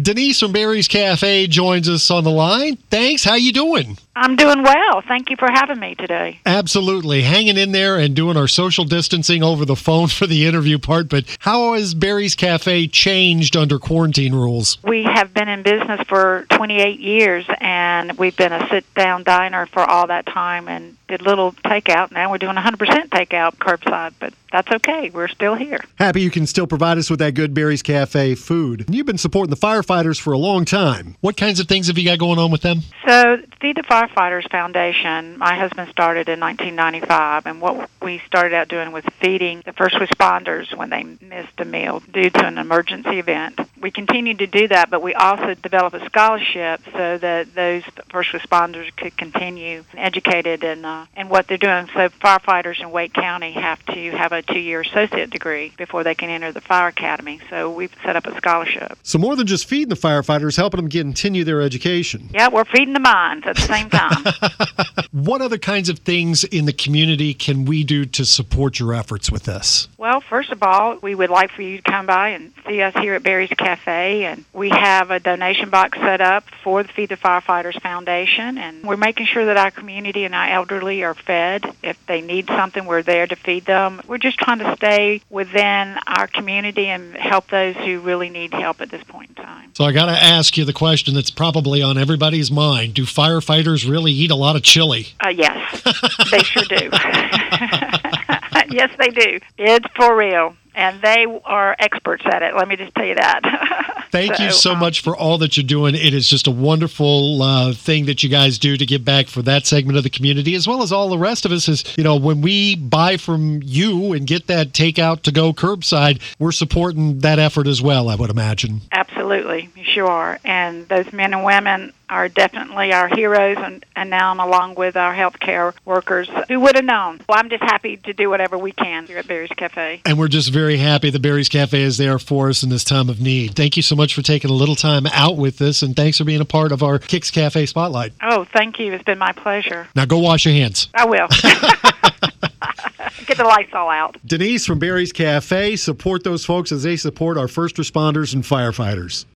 [0.00, 2.76] Denise from Barry's Cafe joins us on the line.
[2.90, 3.24] Thanks.
[3.24, 3.98] How you doing?
[4.16, 5.02] I'm doing well.
[5.06, 6.40] Thank you for having me today.
[6.46, 7.22] Absolutely.
[7.22, 11.08] Hanging in there and doing our social distancing over the phone for the interview part.
[11.08, 14.78] But how has Barry's Cafe changed under quarantine rules?
[14.82, 19.66] We have been in business for 28 years and we've been a sit down diner
[19.66, 22.10] for all that time and did little takeout.
[22.10, 25.10] Now we're doing 100% takeout curbside, but that's okay.
[25.10, 25.84] We're still here.
[25.96, 28.86] Happy you can still provide us with that good Barry's Cafe food.
[28.88, 31.16] You've been supporting the firefighters for a long time.
[31.20, 32.80] What kinds of things have you got going on with them?
[33.06, 38.68] So, Feed the Firefighters Foundation, my husband started in 1995, and what we started out
[38.68, 43.18] doing was feeding the first responders when they missed a meal due to an emergency
[43.18, 43.60] event.
[43.82, 48.30] We continue to do that, but we also develop a scholarship so that those first
[48.30, 51.88] responders could continue educated in, uh, in what they're doing.
[51.92, 56.14] So, firefighters in Wake County have to have a two year associate degree before they
[56.14, 57.40] can enter the fire academy.
[57.50, 58.96] So, we've set up a scholarship.
[59.02, 62.30] So, more than just feeding the firefighters, helping them continue their education.
[62.32, 64.94] Yeah, we're feeding the minds at the same time.
[65.12, 69.30] what other kinds of things in the community can we do to support your efforts
[69.30, 69.86] with this?
[69.98, 72.94] Well, first of all, we would like for you to come by and see us
[72.94, 77.10] here at Barry's Cafe, and we have a donation box set up for the Feed
[77.10, 81.66] the Firefighters Foundation, and we're making sure that our community and our elderly are fed.
[81.82, 84.00] If they need something, we're there to feed them.
[84.06, 88.80] We're just trying to stay within our community and help those who really need help
[88.80, 89.72] at this point in time.
[89.74, 93.88] So I got to ask you the question that's probably on everybody's mind: Do firefighters
[93.88, 95.01] really eat a lot of chili?
[95.20, 95.82] Uh, yes,
[96.30, 96.76] they sure do.
[98.70, 99.40] yes, they do.
[99.58, 102.54] It's for real and they are experts at it.
[102.54, 104.06] Let me just tell you that.
[104.10, 105.94] Thank so, you so um, much for all that you're doing.
[105.94, 109.42] It is just a wonderful uh, thing that you guys do to give back for
[109.42, 111.68] that segment of the community, as well as all the rest of us.
[111.68, 116.20] Is you know when we buy from you and get that takeout to go curbside,
[116.38, 118.08] we're supporting that effort as well.
[118.08, 118.82] I would imagine.
[118.92, 120.38] Absolutely, you sure are.
[120.44, 124.96] And those men and women are definitely our heroes, and, and now I'm along with
[124.96, 126.28] our healthcare workers.
[126.48, 127.20] Who would have known?
[127.26, 130.02] Well, I'm just happy to do whatever we can here at Barry's Cafe.
[130.04, 133.08] And we're just very happy that Barry's Cafe is there for us in this time
[133.08, 133.54] of need.
[133.54, 136.24] Thank you so much for taking a little time out with us, and thanks for
[136.24, 138.12] being a part of our Kicks Cafe Spotlight.
[138.20, 138.92] Oh, thank you.
[138.92, 139.88] It's been my pleasure.
[139.96, 140.88] Now go wash your hands.
[140.94, 141.28] I will.
[143.32, 144.18] Get the lights all out.
[144.26, 149.24] Denise from Barry's Cafe, support those folks as they support our first responders and firefighters.